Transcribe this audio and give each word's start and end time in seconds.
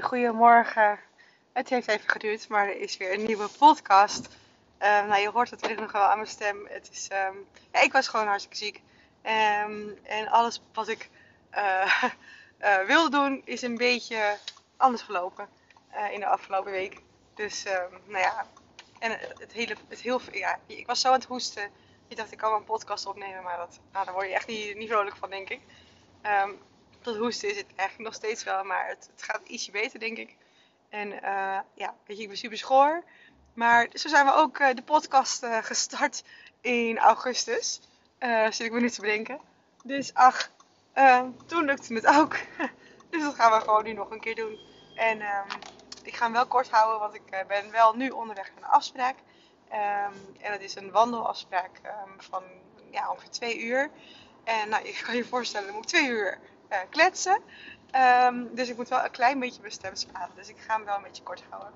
Goedemorgen. 0.00 0.98
Het 1.52 1.68
heeft 1.68 1.88
even 1.88 2.08
geduurd, 2.08 2.48
maar 2.48 2.66
er 2.66 2.80
is 2.80 2.96
weer 2.96 3.14
een 3.14 3.24
nieuwe 3.24 3.48
podcast. 3.58 4.28
Ehm, 4.78 5.08
nou, 5.08 5.20
je 5.20 5.30
hoort 5.30 5.50
het 5.50 5.60
wellicht 5.60 5.80
nog 5.80 5.92
wel 5.92 6.02
aan 6.02 6.16
mijn 6.16 6.28
stem. 6.28 6.66
Het 6.68 6.88
is, 6.92 7.08
ehm, 7.08 7.34
ja, 7.72 7.80
ik 7.80 7.92
was 7.92 8.08
gewoon 8.08 8.26
hartstikke 8.26 8.56
ziek. 8.56 8.82
Ehm, 9.22 9.88
en 10.02 10.28
alles 10.28 10.62
wat 10.72 10.88
ik 10.88 11.10
eh, 11.50 12.02
eh, 12.58 12.78
wilde 12.86 13.10
doen 13.10 13.42
is 13.44 13.62
een 13.62 13.76
beetje 13.76 14.36
anders 14.76 15.02
gelopen 15.02 15.48
eh, 15.90 16.12
in 16.12 16.20
de 16.20 16.26
afgelopen 16.26 16.72
week. 16.72 17.00
Dus, 17.34 17.64
nou 18.06 18.22
ja. 18.22 18.46
En 18.98 19.18
het 19.38 19.52
hele, 19.52 19.76
het 19.88 20.00
heel, 20.00 20.20
ja, 20.32 20.58
ik 20.66 20.86
was 20.86 21.00
zo 21.00 21.08
aan 21.08 21.14
het 21.14 21.24
hoesten. 21.24 21.70
Ik 22.08 22.16
dacht, 22.16 22.32
ik 22.32 22.38
kan 22.38 22.50
wel 22.50 22.58
een 22.58 22.64
podcast 22.64 23.06
opnemen, 23.06 23.42
maar 23.42 23.56
dat, 23.56 23.78
nou, 23.92 24.04
daar 24.04 24.14
word 24.14 24.26
je 24.26 24.34
echt 24.34 24.46
niet, 24.46 24.76
niet 24.76 24.88
vrolijk 24.88 25.16
van, 25.16 25.30
denk 25.30 25.48
ik 25.48 25.60
dat 27.04 27.16
hoesten 27.16 27.50
is 27.50 27.56
het 27.56 27.66
eigenlijk 27.76 28.08
nog 28.08 28.18
steeds 28.18 28.44
wel, 28.44 28.64
maar 28.64 28.88
het, 28.88 29.08
het 29.12 29.22
gaat 29.22 29.40
ietsje 29.46 29.70
beter, 29.70 30.00
denk 30.00 30.16
ik. 30.16 30.36
En 30.88 31.12
uh, 31.12 31.58
ja, 31.74 31.94
weet 32.06 32.16
je, 32.16 32.22
ik 32.22 32.28
ben 32.28 32.36
super 32.36 32.58
schoor. 32.58 33.02
Maar 33.54 33.88
zo 33.92 34.08
zijn 34.08 34.26
we 34.26 34.32
ook 34.32 34.58
uh, 34.58 34.74
de 34.74 34.82
podcast 34.82 35.42
uh, 35.42 35.58
gestart 35.62 36.24
in 36.60 36.98
augustus. 36.98 37.80
zit 38.50 38.60
ik 38.60 38.72
me 38.72 38.80
nu 38.80 38.90
te 38.90 39.00
bedenken. 39.00 39.40
Dus 39.84 40.14
ach, 40.14 40.50
toen 41.46 41.64
lukte 41.64 41.94
het 41.94 42.06
ook. 42.06 42.36
dus 43.10 43.22
dat 43.22 43.34
gaan 43.34 43.52
we 43.52 43.60
gewoon 43.60 43.84
nu 43.84 43.92
nog 43.92 44.10
een 44.10 44.20
keer 44.20 44.34
doen. 44.34 44.58
En 44.94 45.20
um, 45.20 45.46
ik 46.02 46.16
ga 46.16 46.24
hem 46.24 46.32
wel 46.32 46.46
kort 46.46 46.70
houden, 46.70 47.00
want 47.00 47.14
ik 47.14 47.46
ben 47.48 47.70
wel 47.70 47.96
nu 47.96 48.10
onderweg 48.10 48.50
naar 48.54 48.64
een 48.64 48.70
afspraak. 48.70 49.16
Um, 49.72 50.36
en 50.40 50.52
dat 50.52 50.60
is 50.60 50.74
een 50.74 50.90
wandelafspraak 50.90 51.80
um, 51.84 52.22
van 52.22 52.42
ja, 52.90 53.10
ongeveer 53.10 53.30
twee 53.30 53.58
uur. 53.58 53.90
En 54.44 54.68
nou, 54.68 54.86
je 54.86 55.00
kan 55.02 55.16
je 55.16 55.24
voorstellen, 55.24 55.66
dan 55.66 55.76
moet 55.76 55.88
twee 55.88 56.08
uur 56.08 56.38
uh, 56.72 56.78
kletsen. 56.90 57.38
Um, 58.26 58.54
dus 58.54 58.68
ik 58.68 58.76
moet 58.76 58.88
wel 58.88 59.04
een 59.04 59.10
klein 59.10 59.38
beetje 59.38 59.60
mijn 59.60 59.72
stem 59.72 59.94
sparen. 59.94 60.34
Dus 60.34 60.48
ik 60.48 60.58
ga 60.58 60.74
hem 60.76 60.84
wel 60.84 60.96
een 60.96 61.02
beetje 61.02 61.22
kort 61.22 61.42
houden. 61.48 61.72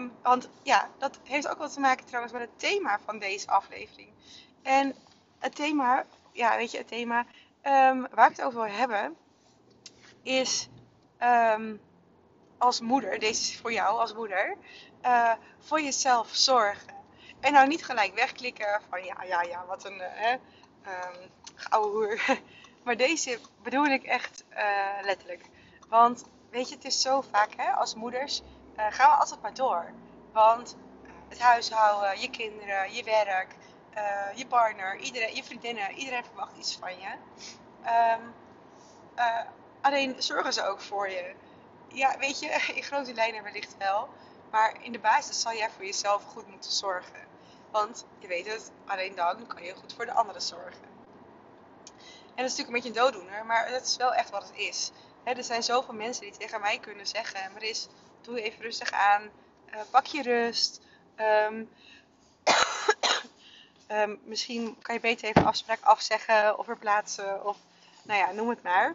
Um, 0.00 0.12
want 0.22 0.48
ja, 0.62 0.88
dat 0.98 1.18
heeft 1.24 1.48
ook 1.48 1.58
wat 1.58 1.72
te 1.72 1.80
maken 1.80 2.06
trouwens 2.06 2.32
met 2.32 2.42
het 2.42 2.58
thema 2.58 2.98
van 3.04 3.18
deze 3.18 3.48
aflevering. 3.48 4.08
En 4.62 4.94
het 5.38 5.54
thema, 5.54 6.04
ja, 6.32 6.56
weet 6.56 6.70
je, 6.70 6.78
het 6.78 6.88
thema 6.88 7.18
um, 7.62 8.06
waar 8.14 8.30
ik 8.30 8.36
het 8.36 8.42
over 8.42 8.62
wil 8.62 8.72
hebben, 8.72 9.16
is 10.22 10.68
als 12.60 12.80
moeder, 12.80 13.18
deze 13.18 13.40
is 13.40 13.58
voor 13.60 13.72
jou 13.72 13.98
als 13.98 14.14
moeder, 14.14 14.56
uh, 15.04 15.32
voor 15.58 15.80
jezelf 15.80 16.28
zorgen. 16.32 16.94
En 17.40 17.52
nou 17.52 17.68
niet 17.68 17.84
gelijk 17.84 18.14
wegklikken 18.14 18.80
van 18.88 19.04
ja, 19.04 19.22
ja, 19.22 19.42
ja, 19.42 19.64
wat 19.66 19.84
een 19.84 20.02
uh, 20.02 21.76
hoer. 21.80 22.20
Maar 22.82 22.96
deze 22.96 23.38
bedoel 23.62 23.84
ik 23.84 24.02
echt 24.02 24.44
uh, 24.50 24.58
letterlijk. 25.02 25.44
Want 25.88 26.24
weet 26.50 26.68
je, 26.68 26.74
het 26.74 26.84
is 26.84 27.00
zo 27.00 27.20
vaak 27.20 27.50
hè, 27.56 27.70
als 27.70 27.94
moeders 27.94 28.42
uh, 28.76 28.86
gaan 28.90 29.10
we 29.10 29.16
altijd 29.16 29.42
maar 29.42 29.54
door. 29.54 29.92
Want 30.32 30.76
het 31.28 31.40
huishouden, 31.40 32.20
je 32.20 32.30
kinderen, 32.30 32.92
je 32.92 33.02
werk, 33.02 33.54
uh, 33.94 34.38
je 34.38 34.46
partner, 34.46 34.96
iedereen, 34.96 35.34
je 35.34 35.44
vriendinnen, 35.44 35.92
iedereen 35.92 36.24
verwacht 36.24 36.56
iets 36.56 36.76
van 36.76 36.92
je. 36.98 37.12
Um, 38.16 38.34
alleen 39.80 40.22
zorgen 40.22 40.52
ze 40.52 40.66
ook 40.66 40.80
voor 40.80 41.10
je. 41.10 41.34
Ja, 41.88 42.18
weet 42.18 42.40
je, 42.40 42.48
in 42.76 42.82
grote 42.82 43.14
lijnen 43.14 43.42
wellicht 43.42 43.76
wel. 43.76 44.08
Maar 44.50 44.74
in 44.82 44.92
de 44.92 44.98
basis 44.98 45.40
zal 45.40 45.52
jij 45.52 45.70
voor 45.70 45.84
jezelf 45.84 46.24
goed 46.24 46.48
moeten 46.48 46.72
zorgen. 46.72 47.28
Want 47.70 48.06
je 48.18 48.26
weet 48.26 48.46
het, 48.46 48.70
alleen 48.86 49.14
dan 49.14 49.46
kan 49.46 49.62
je 49.62 49.74
goed 49.74 49.94
voor 49.94 50.06
de 50.06 50.12
anderen 50.12 50.42
zorgen. 50.42 50.99
En 52.40 52.46
dat 52.46 52.54
is 52.54 52.58
natuurlijk 52.58 52.86
een 52.86 52.92
beetje 52.92 53.10
een 53.10 53.12
dooddoener, 53.12 53.46
maar 53.46 53.70
dat 53.70 53.82
is 53.82 53.96
wel 53.96 54.14
echt 54.14 54.30
wat 54.30 54.42
het 54.42 54.58
is. 54.58 54.90
er 55.24 55.44
zijn 55.44 55.62
zoveel 55.62 55.94
mensen 55.94 56.22
die 56.22 56.36
tegen 56.36 56.60
mij 56.60 56.78
kunnen 56.78 57.06
zeggen: 57.06 57.52
Maris, 57.52 57.88
doe 58.20 58.42
even 58.42 58.62
rustig 58.62 58.92
aan, 58.92 59.22
uh, 59.22 59.80
pak 59.90 60.06
je 60.06 60.22
rust. 60.22 60.80
Um, 61.48 61.70
um, 63.88 64.20
misschien 64.32 64.78
kan 64.82 64.94
je 64.94 65.00
beter 65.00 65.28
even 65.28 65.44
afspraak 65.44 65.80
afzeggen 65.82 66.58
of 66.58 66.64
verplaatsen, 66.64 67.44
of 67.44 67.56
nou 68.02 68.18
ja, 68.18 68.32
noem 68.32 68.48
het 68.48 68.62
maar. 68.62 68.94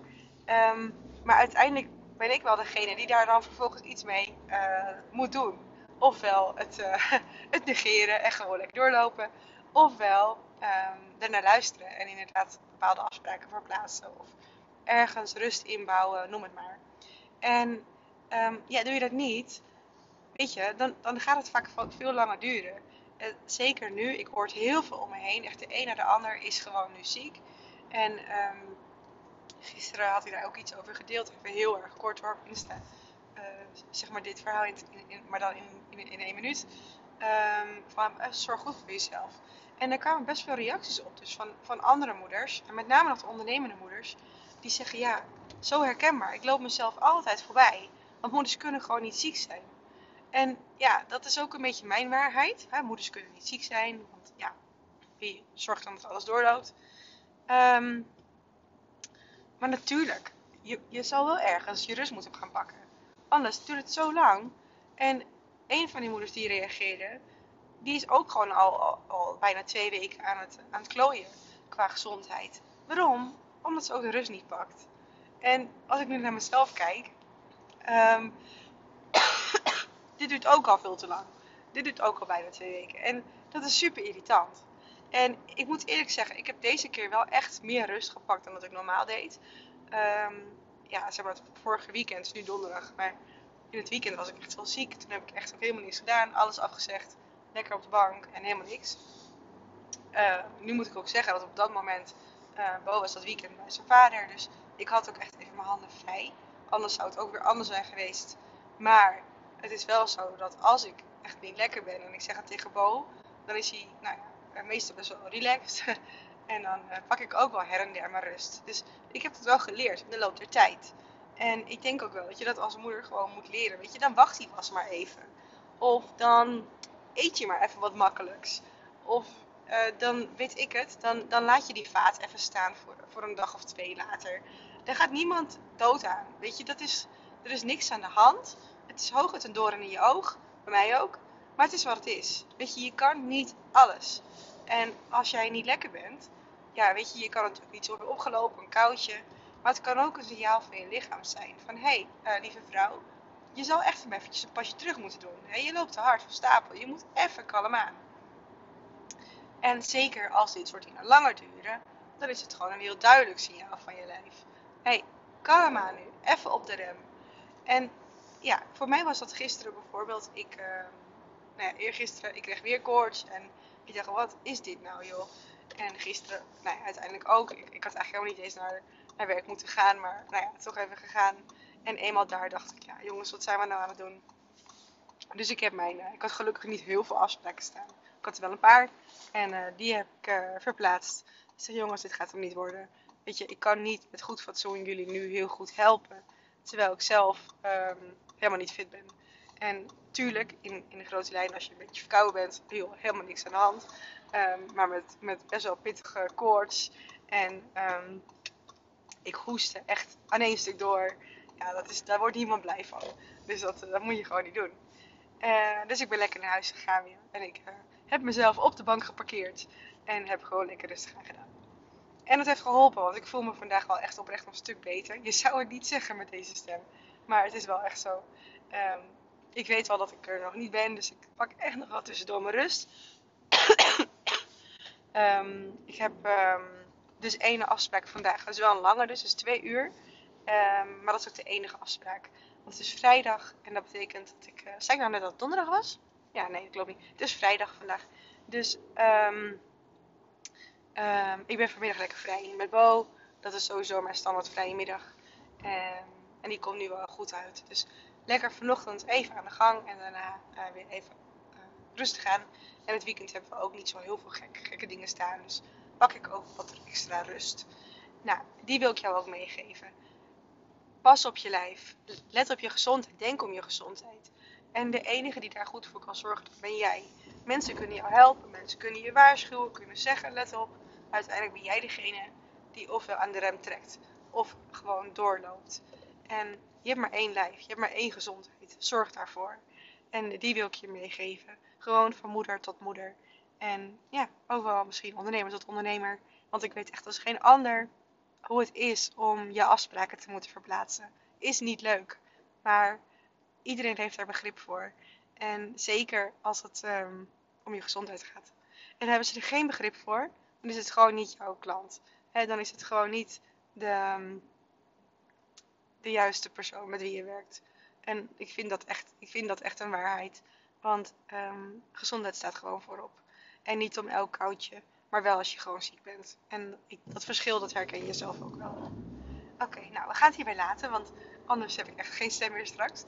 Um, 0.74 0.96
maar 1.24 1.38
uiteindelijk 1.38 1.88
ben 2.18 2.34
ik 2.34 2.42
wel 2.42 2.56
degene 2.56 2.96
die 2.96 3.08
daar 3.08 3.26
dan 3.26 3.44
vervolgens 3.44 3.82
iets 3.82 4.04
mee 4.04 4.38
uh, 4.48 4.88
moet 5.12 5.32
doen. 5.32 5.60
Ofwel 6.00 6.52
het, 6.56 6.80
uh, 6.80 7.12
het 7.56 7.66
negeren 7.66 8.24
en 8.24 8.32
gewoon 8.32 8.58
lekker 8.58 8.76
doorlopen, 8.76 9.30
ofwel 9.72 10.38
ernaar 11.20 11.44
luisteren 11.44 11.88
en 11.88 12.08
inderdaad 12.08 12.60
bepaalde 12.80 13.02
afspraken 13.02 13.50
verplaatsen 13.50 14.20
of 14.20 14.28
ergens 14.84 15.34
rust 15.34 15.64
inbouwen, 15.64 16.30
noem 16.30 16.44
het 16.44 16.54
maar. 16.54 16.78
En 17.40 17.70
um, 18.30 18.62
ja, 18.68 18.84
doe 18.84 18.94
je 18.94 19.00
dat 19.00 19.12
niet, 19.12 19.62
weet 20.36 20.54
je, 20.54 20.74
dan, 20.78 20.96
dan 21.02 21.20
gaat 21.20 21.38
het 21.38 21.50
vaak 21.50 21.68
veel 21.98 22.14
langer 22.14 22.40
duren. 22.40 22.82
Uh, 23.18 23.28
zeker 23.46 23.92
nu, 23.92 24.14
ik 24.14 24.28
hoor 24.28 24.44
het 24.44 24.54
heel 24.54 24.84
veel 24.84 24.98
om 24.98 25.10
me 25.10 25.18
heen. 25.18 25.46
Echt 25.46 25.60
de 25.60 25.66
een 25.70 25.86
naar 25.86 25.96
de 25.96 26.04
ander 26.04 26.42
is 26.42 26.60
gewoon 26.60 26.92
nu 26.96 27.04
ziek. 27.04 27.40
En 27.88 28.12
um, 28.12 28.78
gisteren 29.60 30.10
had 30.10 30.24
hij 30.24 30.32
daar 30.32 30.46
ook 30.46 30.58
iets 30.58 30.76
over 30.76 30.96
gedeeld. 30.96 31.32
Even 31.32 31.58
heel 31.58 31.82
erg 31.82 31.98
kort 31.98 32.20
hoor 32.20 32.38
Insta. 32.44 32.82
Uh, 33.38 33.42
zeg 33.90 34.10
maar 34.10 34.24
dit 34.24 34.42
verhaal, 34.42 34.66
in, 34.66 34.76
in, 35.08 35.22
maar 35.28 35.40
dan 35.40 35.54
in, 35.90 36.10
in, 36.10 36.20
één 36.20 36.36
minuut. 36.36 36.66
Um, 37.20 37.84
van, 37.88 38.12
uh, 38.20 38.26
zorg 38.30 38.60
goed 38.60 38.76
voor 38.76 38.92
jezelf. 38.92 39.34
En 39.78 39.92
er 39.92 39.98
kwamen 39.98 40.26
best 40.26 40.44
veel 40.44 40.56
reacties 40.56 41.02
op, 41.02 41.18
dus 41.18 41.36
van, 41.36 41.50
van 41.62 41.82
andere 41.82 42.14
moeders, 42.14 42.62
en 42.68 42.74
met 42.74 42.88
name 42.88 43.10
nog 43.10 43.22
de 43.22 43.28
ondernemende 43.28 43.76
moeders, 43.80 44.16
die 44.60 44.72
zeggen 44.72 45.00
ja, 45.00 45.26
zo 45.60 45.82
herkenbaar. 45.82 46.34
Ik 46.34 46.44
loop 46.44 46.60
mezelf 46.60 46.98
altijd 47.00 47.44
voorbij, 47.44 47.90
want 48.20 48.34
moeders 48.34 48.58
kunnen 48.58 48.82
gewoon 48.82 49.02
niet 49.02 49.16
ziek 49.16 49.36
zijn. 49.36 49.62
En 50.30 50.58
ja, 50.78 51.04
dat 51.08 51.26
is 51.26 51.40
ook 51.40 51.54
een 51.54 51.62
beetje 51.62 51.86
mijn 51.86 52.10
waarheid. 52.10 52.68
Hè? 52.70 52.82
Moeders 52.82 53.10
kunnen 53.10 53.32
niet 53.34 53.48
ziek 53.48 53.64
zijn, 53.64 54.06
want 54.12 54.34
ja, 54.36 54.54
wie 55.18 55.44
zorgt 55.54 55.84
dan 55.84 55.96
dat 55.96 56.06
alles 56.06 56.24
doorloopt? 56.24 56.74
Um, 57.48 58.08
maar 59.58 59.70
natuurlijk, 59.70 60.34
je, 60.62 60.80
je 60.90 61.04
zal 61.04 61.26
wel 61.26 61.40
ergens 61.40 61.86
je 61.86 61.94
rust 61.94 62.12
moeten 62.12 62.36
gaan 62.36 62.52
pakken. 62.52 62.78
Anders 63.28 63.66
duurt 63.66 63.80
het 63.80 63.94
zo 63.94 64.14
lang. 64.14 64.52
En 64.96 65.24
een 65.68 65.90
van 65.90 66.02
die 66.02 66.10
moeders 66.10 66.32
die 66.32 66.48
reageerde, 66.48 67.20
die 67.80 67.96
is 67.96 68.10
ook 68.10 68.32
gewoon 68.32 68.52
al, 68.52 69.00
al, 69.08 69.38
bijna 69.40 69.64
twee 69.64 69.90
weken 69.90 70.26
aan 70.26 70.38
het, 70.38 70.60
aan 70.70 70.82
het 70.82 70.94
klooien 70.94 71.28
qua 71.70 71.88
gezondheid. 71.88 72.62
Waarom? 72.86 73.36
Omdat 73.62 73.86
ze 73.86 73.94
ook 73.94 74.02
de 74.02 74.12
rust 74.12 74.30
niet 74.30 74.48
pakt. 74.48 74.88
En 75.40 75.70
als 75.88 76.02
ik 76.02 76.08
nu 76.08 76.18
naar 76.18 76.34
mezelf 76.34 76.74
kijk, 76.74 77.10
um, 77.90 78.34
dit 80.18 80.30
duurt 80.30 80.48
ook 80.48 80.68
al 80.68 80.78
veel 80.78 80.96
te 80.96 81.08
lang. 81.08 81.26
Dit 81.72 81.84
duurt 81.84 82.02
ook 82.02 82.20
al 82.20 82.26
bijna 82.26 82.50
twee 82.50 82.72
weken. 82.72 83.00
En 83.00 83.24
dat 83.50 83.66
is 83.66 83.78
super 83.78 84.04
irritant. 84.04 84.64
En 85.10 85.36
ik 85.54 85.68
moet 85.68 85.88
eerlijk 85.88 86.10
zeggen, 86.10 86.38
ik 86.38 86.48
heb 86.48 86.62
deze 86.62 86.88
keer 86.88 87.10
wel 87.10 87.26
echt 87.26 87.62
meer 87.62 87.86
rust 87.86 88.10
gepakt 88.10 88.44
dan 88.44 88.54
dat 88.54 88.64
ik 88.64 88.72
normaal 88.72 89.06
deed. 89.06 89.40
Um, 90.30 90.58
ja, 90.88 91.12
zeg 91.12 91.26
maar, 91.26 91.36
vorige 91.62 91.92
weekend, 91.92 92.26
is 92.26 92.32
nu 92.32 92.44
donderdag, 92.44 92.94
maar 92.96 93.16
in 93.70 93.80
het 93.80 93.90
weekend 93.90 94.16
was 94.16 94.30
ik 94.30 94.40
echt 94.40 94.56
wel 94.56 94.66
ziek. 94.66 94.94
Toen 94.94 95.12
heb 95.12 95.30
ik 95.30 95.36
echt 95.36 95.54
ook 95.54 95.60
helemaal 95.60 95.84
niets 95.84 96.00
gedaan, 96.00 96.34
alles 96.34 96.60
afgezegd 96.60 97.16
lekker 97.56 97.76
op 97.76 97.82
de 97.82 97.90
bank 97.90 98.28
en 98.32 98.44
helemaal 98.44 98.68
niks. 98.68 98.98
Uh, 100.12 100.44
nu 100.60 100.74
moet 100.74 100.88
ik 100.88 100.98
ook 100.98 101.08
zeggen 101.08 101.34
dat 101.34 101.44
op 101.44 101.56
dat 101.56 101.74
moment 101.74 102.16
uh, 102.58 102.70
Bo 102.86 103.00
was 103.00 103.14
dat 103.14 103.24
weekend 103.24 103.56
bij 103.56 103.70
zijn 103.70 103.88
vader. 103.88 104.28
Dus 104.28 104.50
ik 104.76 104.88
had 104.88 105.10
ook 105.10 105.18
echt 105.18 105.36
even 105.38 105.56
mijn 105.56 105.68
handen 105.68 105.92
vrij. 105.92 106.34
Anders 106.70 106.94
zou 106.94 107.10
het 107.10 107.18
ook 107.18 107.32
weer 107.32 107.42
anders 107.42 107.68
zijn 107.68 107.84
geweest. 107.84 108.38
Maar 108.78 109.22
het 109.62 109.72
is 109.72 109.86
wel 109.86 110.08
zo 110.08 110.36
dat 110.38 110.58
als 110.62 110.86
ik 110.86 110.94
echt 111.22 111.42
niet 111.42 111.58
lekker 111.58 111.84
ben 111.84 112.06
en 112.06 112.14
ik 112.14 112.22
zeg 112.22 112.36
het 112.36 112.48
tegen 112.48 112.72
Bo, 112.72 113.06
dan 113.46 113.56
is 113.56 113.72
hij 113.72 113.88
nou 114.02 114.18
ja, 114.54 114.62
meestal 114.64 114.96
best 114.96 115.10
wel 115.10 115.30
relaxed. 115.30 116.00
en 116.46 116.62
dan 116.62 116.80
pak 117.08 117.20
ik 117.20 117.34
ook 117.34 117.52
wel 117.52 117.64
her 117.64 117.80
en 117.80 117.94
der 117.94 118.10
mijn 118.10 118.24
rust. 118.24 118.62
Dus 118.66 118.84
ik 119.12 119.22
heb 119.22 119.34
het 119.34 119.44
wel 119.44 119.60
geleerd 119.60 120.02
in 120.02 120.10
de 120.10 120.18
loop 120.18 120.38
der 120.38 120.50
tijd. 120.50 120.94
En 121.34 121.68
ik 121.68 121.82
denk 121.82 122.02
ook 122.02 122.14
wel 122.14 122.26
dat 122.26 122.38
je 122.38 122.46
dat 122.46 122.60
als 122.60 122.78
moeder 122.78 123.04
gewoon 123.04 123.32
moet 123.34 123.48
leren. 123.48 123.80
Weet 123.80 123.94
je, 123.94 124.00
dan 124.00 124.14
wacht 124.14 124.38
hij 124.38 124.48
pas 124.56 124.72
maar 124.72 124.88
even. 124.88 125.24
Of 125.78 126.04
dan 126.16 126.66
eet 127.16 127.38
je 127.38 127.48
maar 127.48 127.62
even 127.62 127.80
wat 127.80 127.96
makkelijks. 127.96 128.62
Of 129.04 129.26
uh, 129.68 129.76
dan 129.98 130.36
weet 130.36 130.58
ik 130.58 130.72
het, 130.72 130.98
dan, 131.00 131.26
dan 131.30 131.44
laat 131.44 131.68
je 131.68 131.74
die 131.74 131.90
vaat 131.90 132.18
even 132.18 132.40
staan 132.40 132.76
voor, 132.76 132.96
voor 133.08 133.24
een 133.24 133.36
dag 133.36 133.56
of 133.56 133.64
twee 133.64 133.96
later. 133.96 134.42
Daar 134.84 134.96
gaat 134.96 135.12
niemand 135.12 135.60
dood 135.76 136.06
aan. 136.06 136.26
Weet 136.40 136.58
je, 136.58 136.64
dat 136.64 136.80
is, 136.80 137.08
er 137.42 137.52
is 137.52 137.64
niks 137.64 137.92
aan 137.92 138.02
de 138.02 138.08
hand. 138.08 138.58
Het 138.86 139.00
is 139.00 139.10
hooguit 139.10 139.44
een 139.44 139.54
doorn 139.54 139.82
in 139.82 139.90
je 139.90 140.00
oog, 140.00 140.38
bij 140.64 140.74
mij 140.74 141.02
ook. 141.02 141.18
Maar 141.56 141.66
het 141.66 141.76
is 141.76 141.84
wat 141.84 141.96
het 141.96 142.06
is. 142.06 142.46
Weet 142.58 142.76
je, 142.76 142.84
je 142.84 142.94
kan 142.94 143.28
niet 143.28 143.56
alles. 143.72 144.22
En 144.66 144.94
als 145.10 145.30
jij 145.30 145.50
niet 145.50 145.66
lekker 145.66 145.92
bent, 145.92 146.30
ja, 146.72 146.94
weet 146.94 147.14
je, 147.14 147.20
je 147.20 147.30
kan 147.30 147.44
natuurlijk 147.44 147.84
zo 147.84 147.92
hebben 147.92 148.12
opgelopen, 148.12 148.64
een 148.64 148.70
koudje. 148.70 149.14
Maar 149.62 149.74
het 149.74 149.82
kan 149.82 150.00
ook 150.00 150.18
een 150.18 150.24
signaal 150.24 150.62
van 150.62 150.78
je 150.78 150.88
lichaam 150.88 151.24
zijn. 151.24 151.56
Van 151.66 151.76
hé, 151.76 151.82
hey, 151.82 152.08
uh, 152.24 152.42
lieve 152.42 152.60
vrouw, 152.70 153.02
je 153.56 153.64
zal 153.64 153.84
echt 153.84 154.06
eventjes 154.10 154.44
een 154.44 154.52
pasje 154.52 154.76
terug 154.76 154.98
moeten 154.98 155.20
doen. 155.20 155.64
Je 155.64 155.74
loopt 155.74 155.92
te 155.92 156.00
hard 156.00 156.22
van 156.22 156.32
stapel. 156.32 156.76
Je 156.76 156.88
moet 156.88 157.06
even 157.14 157.46
kalm 157.46 157.76
aan. 157.76 157.94
En 159.60 159.84
zeker 159.84 160.30
als 160.30 160.54
dit 160.54 160.68
soort 160.68 160.84
dingen 160.84 161.06
langer 161.06 161.36
duren, 161.36 161.82
dan 162.18 162.30
is 162.30 162.42
het 162.42 162.54
gewoon 162.54 162.72
een 162.72 162.80
heel 162.80 162.98
duidelijk 162.98 163.40
signaal 163.40 163.78
van 163.78 163.96
je 163.96 164.06
lijf. 164.06 164.46
Hé, 164.82 164.92
hey, 164.92 165.04
kalm 165.42 165.78
aan 165.78 165.96
nu. 165.96 166.02
Even 166.24 166.54
op 166.54 166.66
de 166.66 166.76
rem. 166.76 166.96
En 167.64 167.92
ja, 168.40 168.62
voor 168.74 168.88
mij 168.88 169.04
was 169.04 169.20
dat 169.20 169.34
gisteren 169.34 169.74
bijvoorbeeld. 169.74 170.30
Ik, 170.34 170.56
uh, 170.60 170.66
nou 171.58 171.70
ja, 171.70 171.74
eergisteren, 171.78 172.36
ik 172.36 172.42
kreeg 172.42 172.62
weer 172.62 172.82
koorts. 172.82 173.26
En 173.26 173.50
ik 173.84 173.96
dacht, 173.96 174.08
wat 174.08 174.36
is 174.42 174.62
dit 174.62 174.82
nou 174.82 175.06
joh? 175.06 175.28
En 175.76 176.00
gisteren, 176.00 176.44
nou 176.64 176.78
ja, 176.78 176.84
uiteindelijk 176.84 177.30
ook. 177.30 177.52
Ik, 177.52 177.70
ik 177.70 177.84
had 177.84 177.94
eigenlijk 177.94 178.06
helemaal 178.06 178.34
niet 178.34 178.44
eens 178.44 178.54
naar, 178.54 178.82
naar 179.18 179.28
werk 179.28 179.48
moeten 179.48 179.68
gaan. 179.68 180.00
Maar 180.00 180.26
nou 180.30 180.44
ja, 180.44 180.52
toch 180.64 180.78
even 180.78 180.98
gegaan. 180.98 181.36
En 181.86 181.96
eenmaal 181.96 182.28
daar 182.28 182.50
dacht 182.50 182.76
ik, 182.76 182.84
ja 182.84 182.98
jongens, 183.04 183.32
wat 183.32 183.44
zijn 183.44 183.60
we 183.60 183.66
nou 183.66 183.82
aan 183.82 183.90
het 183.90 183.98
doen? 183.98 184.22
Dus 185.36 185.50
ik 185.50 185.60
heb 185.60 185.74
mijn, 185.74 185.98
uh, 185.98 186.14
ik 186.14 186.22
had 186.22 186.32
gelukkig 186.32 186.64
niet 186.64 186.82
heel 186.82 187.04
veel 187.04 187.20
afspraken 187.20 187.64
staan. 187.64 187.88
Ik 188.20 188.26
had 188.26 188.36
er 188.36 188.42
wel 188.42 188.52
een 188.52 188.60
paar. 188.60 188.90
En 189.32 189.52
uh, 189.52 189.60
die 189.76 189.96
heb 189.96 190.08
ik 190.22 190.28
uh, 190.28 190.50
verplaatst. 190.60 191.24
Ik 191.28 191.64
zeg, 191.64 191.76
jongens, 191.76 192.02
dit 192.02 192.14
gaat 192.14 192.32
hem 192.32 192.40
niet 192.40 192.54
worden. 192.54 192.90
Weet 193.24 193.38
je, 193.38 193.46
ik 193.46 193.60
kan 193.60 193.82
niet 193.82 194.08
met 194.12 194.22
goed 194.22 194.42
fatsoen 194.42 194.84
jullie 194.84 195.12
nu 195.12 195.32
heel 195.32 195.48
goed 195.48 195.76
helpen. 195.76 196.24
Terwijl 196.64 196.94
ik 196.94 197.02
zelf 197.02 197.40
um, 197.66 198.18
helemaal 198.36 198.60
niet 198.60 198.72
fit 198.72 198.90
ben. 198.90 199.06
En 199.58 199.88
tuurlijk, 200.12 200.54
in, 200.62 200.86
in 200.88 200.98
de 200.98 201.06
grote 201.06 201.32
lijn, 201.32 201.54
als 201.54 201.66
je 201.66 201.72
een 201.72 201.78
beetje 201.78 202.02
verkouden 202.02 202.34
bent, 202.34 202.62
joh, 202.68 202.94
helemaal 202.96 203.26
niks 203.26 203.46
aan 203.46 203.52
de 203.52 203.58
hand. 203.58 203.86
Um, 204.32 204.74
maar 204.76 204.88
met, 204.88 205.18
met 205.20 205.48
best 205.48 205.64
wel 205.64 205.76
pittige 205.76 206.30
koorts. 206.36 206.92
En 207.26 207.72
um, 207.78 208.24
ik 209.24 209.36
hoestte 209.36 209.82
echt 209.86 210.18
aan 210.28 210.42
één 210.42 210.58
stuk 210.58 210.80
door. 210.80 211.16
Ja, 211.58 211.74
dat 211.74 211.90
is, 211.90 212.04
daar 212.04 212.20
wordt 212.20 212.36
niemand 212.36 212.62
blij 212.62 212.86
van. 212.86 213.02
Dus 213.46 213.62
dat, 213.62 213.80
dat 213.80 214.02
moet 214.02 214.18
je 214.18 214.26
gewoon 214.26 214.44
niet 214.44 214.54
doen. 214.54 214.72
Uh, 215.40 215.78
dus 215.88 216.02
ik 216.02 216.10
ben 216.10 216.18
lekker 216.18 216.40
naar 216.40 216.50
huis 216.50 216.72
gegaan 216.72 217.04
weer. 217.04 217.18
En 217.32 217.42
ik 217.42 217.62
uh, 217.68 217.74
heb 218.06 218.22
mezelf 218.22 218.58
op 218.58 218.76
de 218.76 218.84
bank 218.84 219.04
geparkeerd. 219.04 219.68
En 220.04 220.28
heb 220.28 220.44
gewoon 220.44 220.66
lekker 220.66 220.88
rustig 220.88 221.16
aan 221.16 221.26
gedaan. 221.26 221.56
En 222.24 222.38
dat 222.38 222.48
heeft 222.48 222.62
geholpen, 222.62 223.02
want 223.02 223.16
ik 223.16 223.28
voel 223.28 223.42
me 223.42 223.54
vandaag 223.54 223.86
wel 223.86 224.00
echt 224.00 224.18
oprecht 224.18 224.48
een 224.48 224.56
stuk 224.56 224.80
beter. 224.80 225.20
Je 225.22 225.32
zou 225.32 225.60
het 225.60 225.70
niet 225.70 225.88
zeggen 225.88 226.18
met 226.18 226.30
deze 226.30 226.56
stem. 226.56 226.80
Maar 227.26 227.44
het 227.44 227.54
is 227.54 227.66
wel 227.66 227.82
echt 227.82 228.00
zo. 228.00 228.24
Um, 228.72 229.02
ik 229.54 229.68
weet 229.68 229.88
wel 229.88 229.98
dat 229.98 230.12
ik 230.12 230.28
er 230.28 230.42
nog 230.42 230.54
niet 230.54 230.72
ben, 230.72 230.96
dus 230.96 231.12
ik 231.12 231.18
pak 231.36 231.52
echt 231.58 231.76
nog 231.76 231.90
wat 231.90 232.06
tussendoor 232.06 232.42
mijn 232.42 232.56
rust. 232.56 232.90
um, 235.14 235.80
ik 235.86 235.96
heb 235.96 236.12
um, 236.26 236.66
dus 237.20 237.38
één 237.38 237.68
afspraak 237.68 238.08
vandaag. 238.08 238.44
Dat 238.44 238.54
is 238.54 238.60
wel 238.60 238.76
een 238.76 238.82
lange, 238.82 239.08
dus 239.08 239.24
is 239.24 239.34
twee 239.34 239.62
uur. 239.62 239.92
Maar 240.46 241.14
dat 241.14 241.20
is 241.20 241.28
ook 241.28 241.36
de 241.36 241.44
enige 241.44 241.78
afspraak. 241.78 242.30
Want 242.64 242.78
het 242.78 242.86
is 242.86 242.94
vrijdag 242.94 243.54
en 243.62 243.74
dat 243.74 243.84
betekent 243.84 244.36
dat 244.40 244.48
ik... 244.48 244.64
Uh, 244.66 244.74
zei 244.78 244.98
ik 244.98 245.00
nou 245.00 245.12
net 245.12 245.22
dat 245.22 245.30
het 245.30 245.40
donderdag 245.40 245.68
was? 245.68 246.00
Ja, 246.32 246.48
nee, 246.48 246.62
dat 246.62 246.72
klopt 246.72 246.88
niet. 246.88 247.08
Het 247.12 247.22
is 247.22 247.34
vrijdag 247.34 247.74
vandaag. 247.78 248.06
Dus 248.46 248.78
um, 248.98 249.62
ik 251.46 251.58
ben 251.58 251.70
vanmiddag 251.70 251.98
lekker 251.98 252.18
vrij 252.18 252.54
met 252.58 252.70
Bo. 252.70 253.08
Dat 253.40 253.54
is 253.54 253.66
sowieso 253.66 254.02
mijn 254.02 254.16
standaard 254.16 254.50
vrije 254.50 254.76
middag. 254.76 255.16
En 256.42 256.50
die 256.50 256.60
komt 256.60 256.78
nu 256.78 256.90
wel 256.90 257.08
goed 257.08 257.34
uit. 257.34 257.64
Dus 257.68 257.88
lekker 258.26 258.52
vanochtend 258.52 259.08
even 259.08 259.36
aan 259.36 259.44
de 259.46 259.52
gang 259.52 259.90
en 259.90 259.98
daarna 259.98 260.40
uh, 260.54 260.64
weer 260.74 260.86
even 260.90 261.12
uh, 261.54 261.58
rustig 261.94 262.26
aan. 262.26 262.44
En 262.86 262.94
het 262.94 263.04
weekend 263.04 263.32
hebben 263.32 263.50
we 263.50 263.58
ook 263.58 263.74
niet 263.74 263.90
zo 263.90 263.98
heel 263.98 264.18
veel 264.18 264.30
gek, 264.30 264.60
gekke 264.64 264.86
dingen 264.86 265.08
staan. 265.08 265.42
Dus 265.44 265.62
pak 265.98 266.14
ik 266.14 266.34
ook 266.34 266.46
wat 266.56 266.74
extra 266.88 267.22
rust. 267.22 267.66
Nou, 268.22 268.40
die 268.62 268.80
wil 268.80 268.92
ik 268.92 268.98
jou 268.98 269.16
ook 269.16 269.28
meegeven. 269.28 269.88
Pas 271.06 271.26
op 271.26 271.38
je 271.38 271.50
lijf. 271.50 271.96
Let 272.30 272.50
op 272.50 272.60
je 272.60 272.70
gezondheid. 272.70 273.20
Denk 273.20 273.44
om 273.44 273.54
je 273.54 273.62
gezondheid. 273.62 274.32
En 274.72 274.92
de 274.92 275.02
enige 275.02 275.40
die 275.40 275.50
daar 275.50 275.66
goed 275.66 275.88
voor 275.88 276.00
kan 276.00 276.16
zorgen, 276.16 276.46
dat 276.46 276.60
ben 276.60 276.76
jij. 276.76 277.04
Mensen 277.44 277.76
kunnen 277.76 277.96
jou 277.96 278.14
helpen, 278.14 278.50
mensen 278.50 278.80
kunnen 278.80 279.02
je 279.02 279.12
waarschuwen, 279.12 279.72
kunnen 279.72 279.98
zeggen, 279.98 280.34
let 280.34 280.56
op. 280.56 280.70
Uiteindelijk 281.10 281.54
ben 281.54 281.64
jij 281.64 281.80
degene 281.80 282.30
die 282.72 282.94
ofwel 282.94 283.16
aan 283.16 283.32
de 283.32 283.40
rem 283.40 283.62
trekt, 283.62 284.00
of 284.30 284.56
gewoon 284.72 285.10
doorloopt. 285.14 285.82
En 286.28 286.48
je 286.82 286.90
hebt 286.90 287.02
maar 287.02 287.12
één 287.12 287.34
lijf, 287.34 287.60
je 287.60 287.68
hebt 287.68 287.80
maar 287.80 287.92
één 287.92 288.12
gezondheid. 288.12 288.76
Zorg 288.78 289.12
daarvoor. 289.12 289.60
En 290.10 290.40
die 290.40 290.54
wil 290.54 290.68
ik 290.68 290.74
je 290.74 290.88
meegeven. 290.88 291.58
Gewoon 291.78 292.14
van 292.14 292.30
moeder 292.30 292.60
tot 292.60 292.80
moeder. 292.80 293.16
En 293.58 294.00
ja, 294.10 294.30
wel 294.48 294.86
misschien 294.86 295.18
ondernemer 295.18 295.52
tot 295.52 295.66
ondernemer. 295.66 296.20
Want 296.50 296.64
ik 296.64 296.74
weet 296.74 296.90
echt 296.90 297.06
als 297.06 297.20
geen 297.20 297.40
ander 297.40 297.90
hoe 298.48 298.60
het 298.60 298.74
is 298.74 299.12
om 299.16 299.52
je 299.52 299.64
afspraken 299.64 300.18
te 300.18 300.30
moeten 300.30 300.50
verplaatsen. 300.50 301.12
Is 301.38 301.60
niet 301.60 301.82
leuk. 301.82 302.20
Maar 302.62 303.00
iedereen 303.62 303.98
heeft 303.98 304.18
daar 304.18 304.26
begrip 304.26 304.60
voor. 304.60 304.92
En 305.34 305.72
zeker 305.76 306.32
als 306.42 306.62
het 306.62 306.82
um, 306.86 307.30
om 307.64 307.74
je 307.74 307.82
gezondheid 307.82 308.24
gaat. 308.24 308.54
En 308.98 309.08
hebben 309.08 309.26
ze 309.26 309.36
er 309.36 309.46
geen 309.46 309.68
begrip 309.68 309.96
voor, 309.96 310.30
dan 310.62 310.70
is 310.70 310.76
het 310.76 310.92
gewoon 310.92 311.14
niet 311.14 311.36
jouw 311.38 311.56
klant. 311.56 312.02
He, 312.32 312.46
dan 312.46 312.60
is 312.60 312.72
het 312.72 312.84
gewoon 312.84 313.10
niet 313.10 313.42
de, 313.74 314.16
um, 314.18 314.44
de 316.02 316.12
juiste 316.12 316.50
persoon 316.50 316.90
met 316.90 317.02
wie 317.02 317.16
je 317.16 317.24
werkt. 317.24 317.62
En 318.02 318.30
ik 318.38 318.50
vind 318.50 318.70
dat 318.70 318.84
echt, 318.84 319.14
ik 319.20 319.28
vind 319.28 319.48
dat 319.48 319.62
echt 319.62 319.80
een 319.80 319.90
waarheid. 319.90 320.42
Want 320.82 321.14
um, 321.34 321.84
gezondheid 321.92 322.36
staat 322.36 322.56
gewoon 322.56 322.82
voorop. 322.82 323.12
En 323.64 323.78
niet 323.78 323.98
om 323.98 324.08
elk 324.08 324.32
koudje, 324.32 324.82
maar 325.16 325.24
wel 325.24 325.38
als 325.38 325.54
je 325.54 325.60
gewoon 325.60 325.82
ziek 325.82 326.04
bent. 326.04 326.38
En 326.48 326.78
dat 327.04 327.26
verschil, 327.26 327.60
dat 327.60 327.74
herken 327.74 328.06
je 328.06 328.14
zelf 328.14 328.42
ook 328.42 328.56
wel. 328.56 328.92
Oké, 329.60 329.80
nou, 329.80 330.08
we 330.08 330.14
gaan 330.14 330.28
het 330.28 330.36
hierbij 330.36 330.56
laten, 330.56 330.92
want 330.92 331.12
anders 331.46 331.76
heb 331.76 331.88
ik 331.88 331.98
echt 331.98 332.14
geen 332.14 332.32
stem 332.32 332.52
meer 332.52 332.66
straks. 332.66 333.04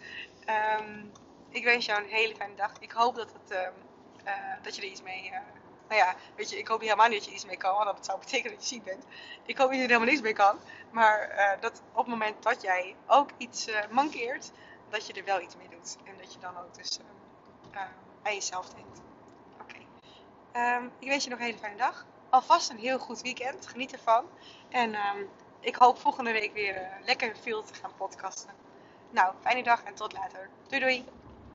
Um, 0.79 1.11
ik 1.49 1.63
wens 1.63 1.85
jou 1.85 2.03
een 2.03 2.09
hele 2.09 2.35
fijne 2.35 2.55
dag. 2.55 2.71
Ik 2.79 2.91
hoop 2.91 3.15
dat, 3.15 3.33
het, 3.33 3.51
um, 3.51 3.73
uh, 4.25 4.33
dat 4.61 4.75
je 4.75 4.81
er 4.81 4.87
iets 4.87 5.01
mee... 5.01 5.25
Uh, 5.25 5.37
nou 5.87 6.01
ja, 6.01 6.15
weet 6.35 6.49
je, 6.49 6.57
ik 6.57 6.67
hoop 6.67 6.81
helemaal 6.81 7.07
niet 7.07 7.17
dat 7.17 7.27
je 7.27 7.33
iets 7.33 7.45
mee 7.45 7.57
kan, 7.57 7.75
want 7.75 7.95
dat 7.95 8.05
zou 8.05 8.19
betekenen 8.19 8.51
dat 8.51 8.69
je 8.69 8.75
ziek 8.75 8.83
bent. 8.83 9.05
Ik 9.45 9.57
hoop 9.57 9.67
dat 9.67 9.77
je 9.77 9.83
er 9.83 9.87
helemaal 9.87 10.09
niks 10.09 10.21
mee 10.21 10.33
kan. 10.33 10.59
Maar 10.91 11.31
uh, 11.31 11.61
dat 11.61 11.81
op 11.91 11.97
het 11.97 12.07
moment 12.07 12.43
dat 12.43 12.61
jij 12.61 12.95
ook 13.07 13.29
iets 13.37 13.69
mankeert, 13.89 14.51
dat 14.89 15.07
je 15.07 15.13
er 15.13 15.25
wel 15.25 15.41
iets 15.41 15.55
mee 15.55 15.69
doet. 15.69 15.97
En 16.03 16.13
dat 16.17 16.33
je 16.33 16.39
dan 16.39 16.57
ook 16.57 16.75
dus 16.75 16.99
aan 18.23 18.33
jezelf 18.33 18.69
denkt. 18.69 19.01
Um, 20.57 20.91
ik 20.99 21.07
wens 21.07 21.23
je 21.23 21.29
nog 21.29 21.39
een 21.39 21.45
hele 21.45 21.57
fijne 21.57 21.77
dag. 21.77 22.05
Alvast 22.29 22.69
een 22.69 22.77
heel 22.77 22.99
goed 22.99 23.21
weekend. 23.21 23.67
Geniet 23.67 23.93
ervan. 23.93 24.25
En 24.69 24.95
um, 24.95 25.29
ik 25.59 25.75
hoop 25.75 25.99
volgende 25.99 26.31
week 26.31 26.53
weer 26.53 26.75
uh, 26.75 27.05
lekker 27.05 27.37
veel 27.41 27.63
te 27.63 27.73
gaan 27.73 27.91
podcasten. 27.97 28.53
Nou, 29.09 29.33
fijne 29.41 29.63
dag 29.63 29.83
en 29.83 29.93
tot 29.93 30.13
later. 30.13 30.49
Doei 30.67 30.81
doei! 30.81 31.05